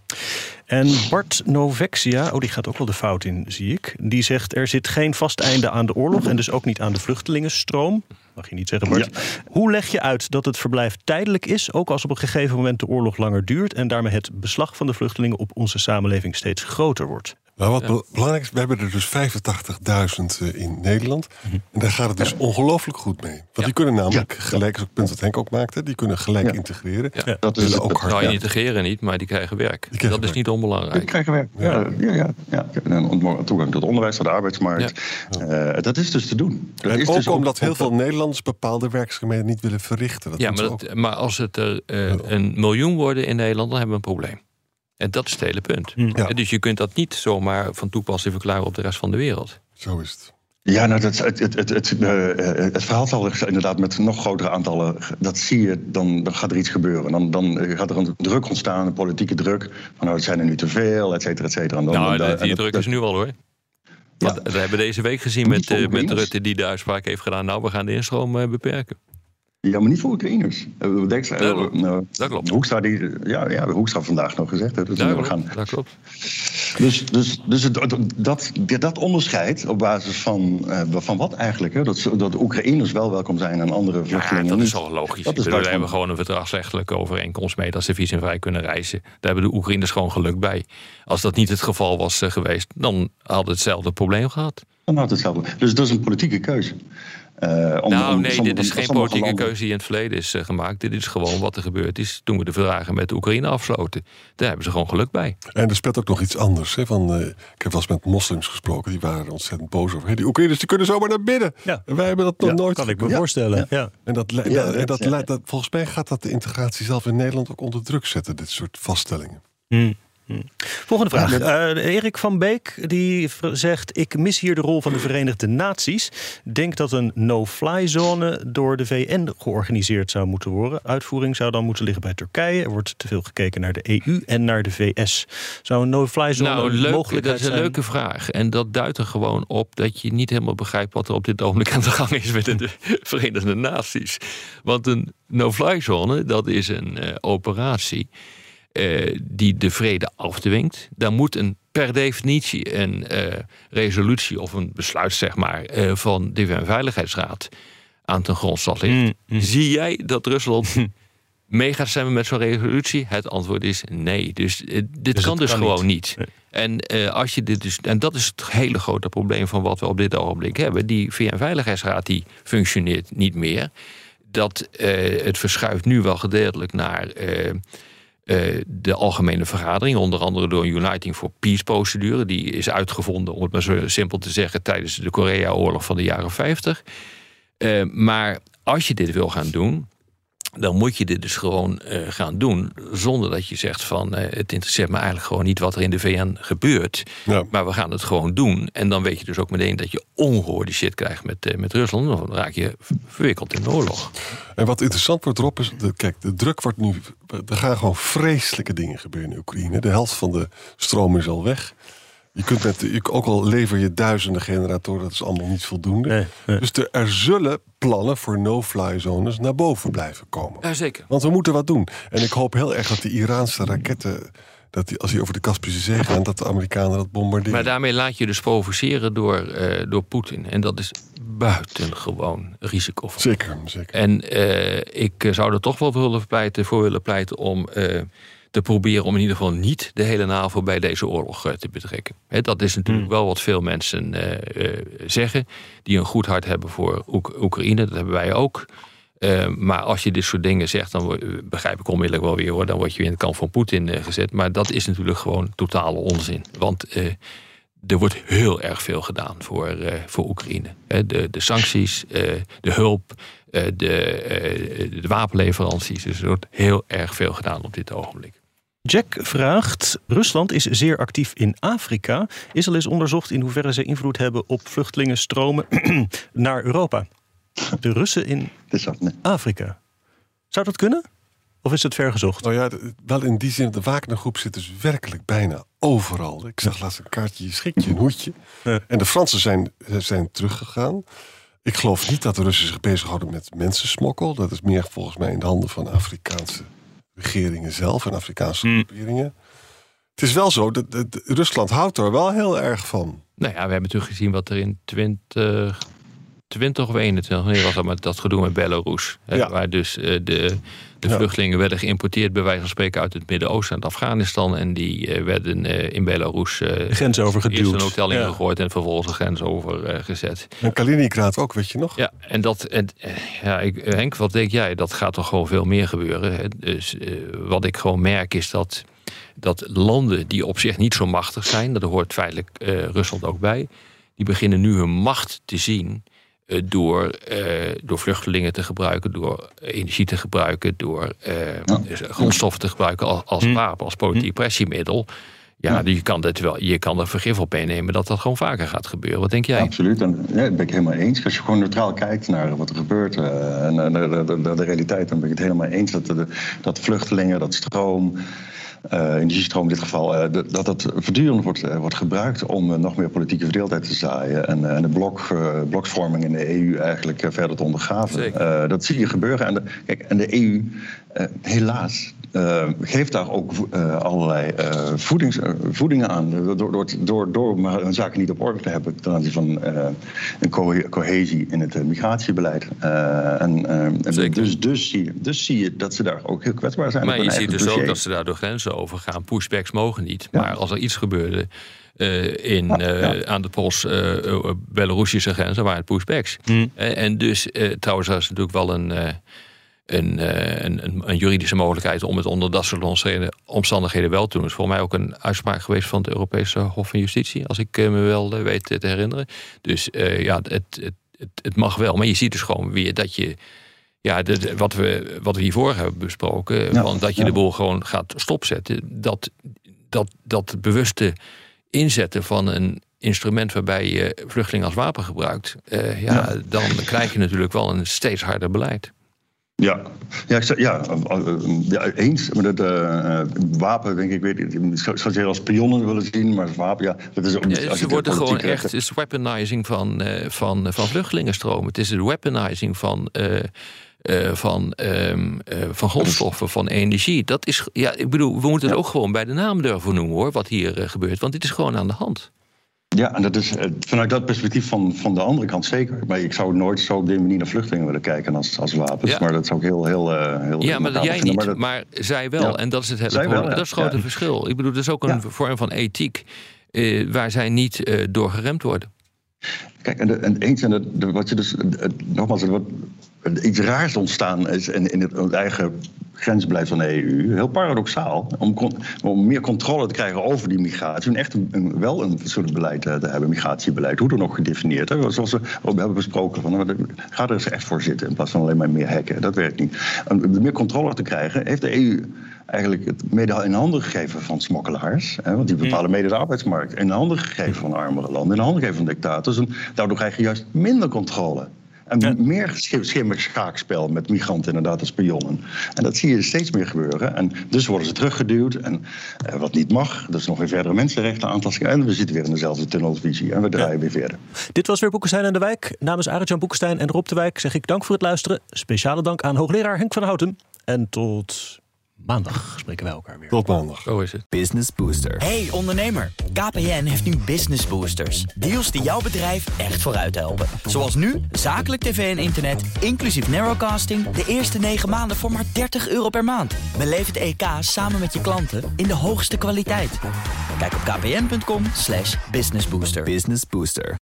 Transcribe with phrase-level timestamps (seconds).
[0.66, 3.96] En Bart Novexia, oh die gaat ook wel de fout in, zie ik.
[4.00, 6.92] Die zegt er zit geen vast einde aan de oorlog en dus ook niet aan
[6.92, 8.02] de vluchtelingenstroom.
[8.34, 9.42] Mag je niet zeggen, Bart.
[9.46, 12.78] Hoe leg je uit dat het verblijf tijdelijk is, ook als op een gegeven moment
[12.78, 16.64] de oorlog langer duurt en daarmee het beslag van de vluchtelingen op onze samenleving steeds
[16.64, 17.36] groter wordt?
[17.56, 21.28] Nou, wat belangrijk is, we hebben er dus 85.000 eh, in Nederland.
[21.40, 21.54] Mhm.
[21.54, 23.40] En daar gaat het dus ongelooflijk goed mee.
[23.52, 26.52] Want die kunnen namelijk, gelijk als het punt dat Henk ook maakte, die kunnen gelijk
[26.52, 27.12] integreren.
[27.40, 28.12] Dat is ook hard.
[28.12, 29.88] Nou, integreren niet, maar die krijgen werk.
[30.10, 30.94] dat is niet onbelangrijk.
[30.94, 31.48] Die krijgen werk.
[31.58, 32.34] Ja, ja, ja.
[32.50, 32.66] ja.
[32.84, 35.00] En toegang tot onderwijs, tot de arbeidsmarkt.
[35.40, 36.72] Uh, dat is dus te doen.
[36.74, 40.30] Dat en is ook dus omdat heel veel Nederlanders bepaalde werkzaamheden niet willen verrichten.
[40.30, 43.78] Dat ja, maar, dat, maar als het er uh, een miljoen worden in Nederland, dan
[43.78, 44.40] hebben we een probleem.
[44.96, 45.92] En dat is het hele punt.
[45.92, 46.34] Hmm.
[46.34, 49.60] Dus je kunt dat niet zomaar van toepassing verklaren op de rest van de wereld.
[49.72, 50.32] Zo is het.
[50.62, 51.90] Ja, nou, dat, het, het, het, het,
[52.72, 54.96] het verhaal zal inderdaad met nog grotere aantallen.
[55.18, 57.12] Dat zie je, dan, dan gaat er iets gebeuren.
[57.12, 59.62] Dan, dan gaat er een druk ontstaan, een politieke druk.
[59.96, 61.82] Van nou, het zijn er nu te veel, et cetera, et cetera.
[61.82, 63.28] dan, nou, die druk is nu al hoor.
[64.18, 64.34] Ja.
[64.42, 67.44] we hebben deze week gezien met, uh, met Rutte die de uitspraak heeft gedaan.
[67.44, 68.96] Nou, we gaan de instroom uh, beperken.
[69.64, 70.66] Ja, maar niet voor Oekraïners.
[70.80, 71.08] Uh,
[72.10, 72.48] dat, klopt.
[72.48, 74.74] Hoekstra, die, ja, ja, Hoekstra vandaag nog gezegd.
[74.74, 75.50] Dat, ja, we gaan.
[75.54, 75.96] dat klopt.
[76.76, 77.78] Dus, dus, dus het,
[78.16, 81.74] dat, dat onderscheid op basis van, uh, van wat eigenlijk?
[81.74, 81.82] Hè?
[81.82, 85.24] Dat, dat de Oekraïners wel welkom zijn en andere vluchtelingen ja, dat is al logisch.
[85.24, 87.70] Dat is we hebben gewoon een verdragsrechtelijke overeenkomst mee...
[87.70, 89.00] dat ze visumvrij kunnen reizen.
[89.02, 90.64] Daar hebben de Oekraïners gewoon geluk bij.
[91.04, 92.72] Als dat niet het geval was uh, geweest...
[92.74, 94.64] dan hadden hetzelfde probleem gehad.
[94.84, 95.50] Dan had hetzelfde.
[95.58, 96.74] Dus dat is een politieke keuze.
[97.44, 100.44] Uh, om, nou, nee, dit is geen politieke keuze die in het verleden is uh,
[100.44, 100.80] gemaakt.
[100.80, 104.04] Dit is gewoon wat er gebeurd is toen we de verdragen met de Oekraïne afsloten.
[104.34, 105.36] Daar hebben ze gewoon geluk bij.
[105.52, 106.74] En er speelt ook nog iets anders.
[106.74, 110.06] Hè, van, uh, ik heb wel eens met moslims gesproken, die waren ontzettend boos over.
[110.06, 111.54] Hey, die Oekraïners die kunnen zomaar naar binnen.
[111.62, 111.82] Ja.
[111.86, 112.76] En wij hebben dat nog ja, nooit.
[112.76, 113.66] Kan ik me voorstellen.
[113.70, 113.90] Ja.
[114.04, 117.50] En, dat, en dat, dat, dat, volgens mij gaat dat de integratie zelf in Nederland
[117.50, 119.42] ook onder druk zetten, dit soort vaststellingen.
[119.68, 119.94] Hmm.
[120.26, 120.40] Hm.
[120.56, 121.40] Volgende vraag.
[121.74, 126.08] Uh, Erik van Beek die zegt: Ik mis hier de rol van de Verenigde Naties.
[126.44, 130.80] Denk dat een no-fly zone door de VN georganiseerd zou moeten worden.
[130.82, 132.62] Uitvoering zou dan moeten liggen bij Turkije.
[132.62, 135.26] Er wordt te veel gekeken naar de EU en naar de VS.
[135.62, 138.30] Zou een no-fly zone nou, leuk, mogelijk Dat is een leuke vraag.
[138.30, 141.42] En dat duidt er gewoon op dat je niet helemaal begrijpt wat er op dit
[141.42, 142.68] ogenblik aan de gang is met de
[143.02, 144.18] Verenigde Naties.
[144.62, 148.08] Want een no-fly zone, dat is een uh, operatie
[148.78, 150.88] uh, die de vrede afdwingt.
[150.96, 153.32] Daar moet een, per definitie een uh,
[153.70, 157.48] resolutie of een besluit zeg maar, uh, van de VN-veiligheidsraad
[158.04, 158.94] aan ten grondslag ligt.
[158.94, 159.40] Mm, mm.
[159.40, 160.74] Zie jij dat Rusland
[161.46, 163.04] mee gaat stemmen met zo'n resolutie?
[163.08, 164.32] Het antwoord is nee.
[164.32, 166.16] Dus dit dus kan dus gewoon niet.
[166.50, 166.80] En,
[167.12, 169.96] als je dit dus, en dat is het hele grote probleem van wat we op
[169.96, 170.86] dit ogenblik hebben.
[170.86, 173.70] Die VN-veiligheidsraad die functioneert niet meer.
[174.30, 174.68] Dat,
[175.22, 177.08] het verschuift nu wel gedeeltelijk naar
[178.24, 182.24] uh, de algemene vergadering, onder andere door een Uniting for Peace procedure.
[182.24, 186.02] Die is uitgevonden, om het maar zo simpel te zeggen, tijdens de Korea-oorlog van de
[186.02, 186.84] jaren 50.
[187.58, 189.88] Uh, eh, maar als je dit wil gaan doen,
[190.56, 192.72] dan moet je dit dus gewoon uh, gaan doen.
[192.92, 195.98] Zonder dat je zegt van het interesseert me eigenlijk gewoon niet wat er in de
[195.98, 197.02] VN gebeurt.
[197.24, 197.42] Ja.
[197.50, 198.68] Maar we gaan het gewoon doen.
[198.72, 201.72] En dan weet je dus ook meteen dat je ongehoorde shit krijgt met, uh, met
[201.72, 202.06] Rusland.
[202.06, 204.10] Dan raak je verwikkeld in de oorlog.
[204.54, 207.00] En wat interessant wordt erop is, de, kijk, de druk wordt nu.
[207.48, 209.80] Er gaan gewoon vreselijke dingen gebeuren in Oekraïne.
[209.80, 211.74] De helft van de stroom is al weg.
[212.36, 216.26] Je kunt met, ook al lever je duizenden generatoren, dat is allemaal niet voldoende.
[216.46, 220.58] Dus er, zullen plannen voor no-fly zones naar boven blijven komen.
[220.60, 221.04] Ja, zeker.
[221.08, 221.88] Want we moeten wat doen.
[222.10, 224.30] En ik hoop heel erg dat de Iraanse raketten
[224.70, 227.52] dat die, als die over de Kaspische Zee gaan, dat de Amerikanen dat bombarderen.
[227.52, 230.50] Maar daarmee laat je dus provoceren door, uh, door Poetin.
[230.50, 230.90] En dat is
[231.22, 233.20] buitengewoon risicovol.
[233.20, 233.94] Zeker, zeker.
[233.94, 238.00] En uh, ik zou er toch wel willen pleiten, voor willen pleiten om uh,
[238.54, 242.14] te proberen om in ieder geval niet de hele NAVO bij deze oorlog te betrekken.
[242.28, 243.16] dat is natuurlijk hmm.
[243.16, 244.14] wel wat veel mensen
[245.06, 245.46] zeggen,
[245.82, 247.84] die een goed hart hebben voor Oek Oekraïne.
[247.84, 248.66] Dat hebben wij ook.
[249.18, 252.66] Uh, maar als je dit soort dingen zegt, dan begrijp ik onmiddellijk wel weer hoor.
[252.66, 254.32] Dan word je in het kamp van Poetin uh, gezet.
[254.32, 256.44] Maar dat is natuurlijk gewoon totale onzin.
[256.58, 257.06] Want uh,
[257.86, 260.68] er wordt heel erg veel gedaan voor, voor Oekraïne.
[260.86, 262.04] De, de sancties,
[262.60, 263.12] de hulp,
[263.50, 266.02] de, de wapenleveranties.
[266.02, 268.42] Dus er wordt heel erg veel gedaan op dit ogenblik.
[268.86, 272.26] Jack vraagt: Rusland is zeer actief in Afrika.
[272.52, 275.66] Is al eens onderzocht in hoeverre ze invloed hebben op vluchtelingenstromen
[276.32, 277.06] naar Europa?
[277.80, 278.50] De Russen in
[279.22, 279.80] Afrika.
[280.48, 281.04] Zou dat kunnen?
[281.62, 282.46] Of is het vergezocht?
[282.46, 282.68] Oh ja,
[283.06, 286.46] wel in die zin, de Wagnergroep zit dus werkelijk bijna overal.
[286.46, 288.32] Ik zag laatst een kaartje, je schikje, een hoedje.
[288.62, 291.02] En de Fransen zijn, zijn teruggegaan.
[291.62, 294.34] Ik geloof niet dat de Russen zich bezighouden met mensensmokkel.
[294.34, 296.62] Dat is meer volgens mij in de handen van Afrikaanse
[297.14, 299.34] regeringen zelf en Afrikaanse regeringen.
[300.14, 300.86] Het is wel zo, dat,
[301.24, 303.22] Rusland houdt er wel heel erg van.
[303.34, 305.78] Nou ja, we hebben natuurlijk gezien wat er in 20,
[306.48, 309.18] 20 of 21, wanneer was dat met dat gedoe met Belarus?
[309.26, 310.56] Waar dus uh, de,
[310.98, 314.56] de vluchtelingen werden geïmporteerd, bij wijze van spreken, uit het Midden-Oosten en Afghanistan.
[314.56, 317.58] En die uh, werden uh, in Belarus grens overgeduwd.
[317.58, 320.48] Eerst een hotel ingegooid en vervolgens de grens overgezet.
[320.60, 321.96] en Kaliningrad ook, weet je nog?
[321.96, 322.88] Ja, en dat, en,
[323.42, 324.74] ja, ik, Henk, wat denk jij?
[324.74, 326.50] Dat gaat toch gewoon veel meer gebeuren.
[326.56, 326.96] Dus
[327.38, 328.84] wat ik gewoon merk is dat,
[329.34, 332.50] dat landen die op zich niet zo machtig zijn, dat hoort feitelijk
[332.92, 333.68] Rusland ook bij,
[334.16, 336.13] die beginnen nu hun macht te zien eh,
[336.64, 337.38] door, uh,
[337.82, 341.78] door vluchtelingen te gebruiken, door energie te gebruiken, door uh,
[342.10, 343.52] grondstoffen te gebruiken als, als hm.
[343.52, 344.32] wapen, als politiek hm.
[344.32, 345.06] pressiemiddel.
[345.56, 348.68] Ja, Je, kan dat wel, je kan er vergif op meenemen dat dat gewoon vaker
[348.68, 349.20] gaat gebeuren.
[349.20, 349.60] Wat denk jij?
[349.60, 351.24] absoluut, en ja, dat ben ik helemaal eens.
[351.24, 355.08] Als je gewoon neutraal kijkt naar wat er gebeurt uh, en de, de, de, realiteit,
[355.08, 356.26] dan ben ik het helemaal eens dat, de,
[356.60, 358.16] dat vluchtelingen, dat stroom.
[358.90, 363.08] Energiestroom in dit geval, uh, dat dat voortdurend wordt, uh, wordt gebruikt om nog meer
[363.08, 365.36] politieke verdeeldheid te zaaien en, en de blok,
[365.70, 368.68] bloksvorming in de EU eigenlijk verder te ondergraven.
[368.68, 369.46] dat zie je gebeuren.
[369.46, 370.64] En de, kijk, en de EU,
[371.42, 375.38] helaas, uh, geeft daar ook uh, allerlei uh, voedings,
[375.70, 376.30] voedingen aan.
[376.30, 379.64] Door, door, door, door maar hun zaken niet op orde te hebben ten aanzien van
[380.40, 382.68] een co cohesie in het migratiebeleid.
[383.38, 383.62] en,
[384.30, 387.06] dus, dus, zie je, dus zie je dat ze daar ook heel kwetsbaar zijn.
[387.06, 389.24] Maar je ziet dus ook dat ze daar door grenzen over gaan.
[389.24, 390.28] Pushbacks mogen niet.
[390.32, 391.46] Maar als er iets gebeurde.
[392.42, 392.70] in,
[393.26, 396.36] aan de Pools-Belarusische grens, dan waren het pushbacks.
[396.44, 396.70] Hmm.
[396.74, 399.08] en dus, trouwens, dat is natuurlijk wel een eh,
[399.86, 400.18] een,
[400.64, 402.82] een, een, juridische mogelijkheid om het onder dat soort
[403.44, 404.46] omstandigheden wel te doen.
[404.46, 407.78] Is voor mij ook een uitspraak geweest van het Europese Hof van Justitie, als ik
[407.78, 409.26] eh, me wel eh, weet te herinneren.
[409.60, 411.96] Dus ja, het, het, het, het, mag wel.
[411.96, 413.36] Maar je ziet dus gewoon weer dat je.
[414.00, 414.22] Ja,
[414.56, 418.80] wat, we, wat we hiervoor hebben besproken, van dat je de boel gewoon gaat stopzetten.
[418.82, 419.30] Dat,
[419.88, 421.12] dat, dat bewuste
[421.70, 425.56] inzetten van een instrument waarbij je vluchtelingen als wapen gebruikt,
[425.98, 428.92] ja, dan krijg je natuurlijk wel een steeds harder beleid.
[429.56, 429.82] Ja,
[430.28, 430.84] ja, ja,
[431.68, 432.30] ja eens.
[432.30, 433.20] Maar dat uh,
[433.58, 436.96] wapen, denk ik, weet ik, ik zou zeggen als pionnen willen zien, maar wapen, ja,
[437.12, 437.62] dat is ook niet.
[437.62, 441.66] Ja, ze worden gewoon echt, het is weaponizing van, uh, van, van vluchtelingenstromen.
[441.66, 443.08] Het is de weaponizing van.
[443.12, 443.38] Uh,
[444.32, 445.38] van, um,
[445.70, 447.24] van grondstoffen, van energie.
[447.24, 450.14] Dat is, ja, ik bedoel, we moeten het ook gewoon bij de naam durven noemen
[450.14, 451.18] hoor, wat hier gebeurt.
[451.18, 452.30] Want dit is gewoon aan de hand.
[452.94, 455.98] Ja, en dat is eh, vanuit dat perspectief van, van de andere kant zeker.
[456.06, 459.18] Maar ik zou nooit zo op die manier naar vluchtelingen willen kijken als, als wapens.
[459.18, 462.30] Maar dat zou ik heel, heel, uh, heel Ja, maar dat jij niet, maar, zij
[462.30, 462.58] wel.
[462.58, 463.28] En dat is het hele.
[463.28, 464.48] Dat is het grote verschil.
[464.48, 466.24] Ik bedoel, dat is ook een vorm van ethiek
[466.70, 468.92] uh, waar zij niet uh, door geremd worden.
[469.82, 471.54] Kijk, en, de, en eens, en de, wat je dus,
[472.04, 472.62] nogmaals, wat,
[473.42, 475.80] iets raars ontstaan is in, in het, eigen
[476.14, 477.34] grensbeleid van de EU.
[477.34, 478.26] Heel paradoxaal.
[478.38, 478.56] Om,
[479.04, 481.10] om meer controle te krijgen over die migratie.
[481.10, 483.98] Om echt een, wel een fatsoenlijk beleid te, hebben, migratiebeleid.
[483.98, 484.88] Hoe dan ook gedefinieerd.
[484.88, 485.10] Hè?
[485.10, 486.42] Zoals we ook hebben besproken.
[486.42, 486.76] Van, nou,
[487.10, 489.20] ga er eens echt voor zitten in plaats van alleen maar meer hekken.
[489.20, 490.02] Dat werkt niet.
[490.08, 492.12] Om meer controle te krijgen, heeft de EU
[492.46, 495.18] eigenlijk het mede in handen gegeven van smokkelaars.
[495.22, 496.74] Hè, want die bepalen mede de arbeidsmarkt.
[496.74, 498.36] In handen gegeven van armere landen.
[498.36, 499.38] In handen gegeven van dictators.
[499.38, 501.48] En daardoor krijg je juist minder controle.
[501.84, 505.40] En meer schimmig schaakspel met migranten inderdaad als spionnen.
[505.74, 507.16] En dat zie je steeds meer gebeuren.
[507.16, 508.54] En dus worden ze teruggeduwd.
[508.54, 508.84] En
[509.26, 511.68] eh, wat niet mag, dat is nog weer verdere mensenrechten aantasting.
[511.68, 513.32] En we zitten weer in dezelfde tunnelvisie.
[513.32, 514.18] En we draaien weer verder.
[514.52, 515.76] Dit was weer Boekenstein en de Wijk.
[515.78, 518.40] Namens Arjan Boekenstein en Rob de Wijk zeg ik dank voor het luisteren.
[518.48, 520.38] Speciale dank aan hoogleraar Henk van Houten.
[520.64, 521.62] En tot
[522.06, 523.28] Maandag spreken wij elkaar weer.
[523.28, 523.80] Tot maandag.
[523.82, 524.26] Zo is het.
[524.28, 525.16] Business Booster.
[525.16, 528.24] Hey ondernemer, KPN heeft nu Business Boosters.
[528.34, 530.46] Deals die jouw bedrijf echt vooruit helpen.
[530.64, 534.10] Zoals nu, zakelijk tv en internet, inclusief narrowcasting...
[534.10, 536.54] de eerste 9 maanden voor maar 30 euro per maand.
[536.78, 539.98] Beleef het EK samen met je klanten in de hoogste kwaliteit.
[540.58, 541.62] Kijk op kpn.com
[542.30, 543.02] businessbooster.
[543.02, 543.96] Business Booster.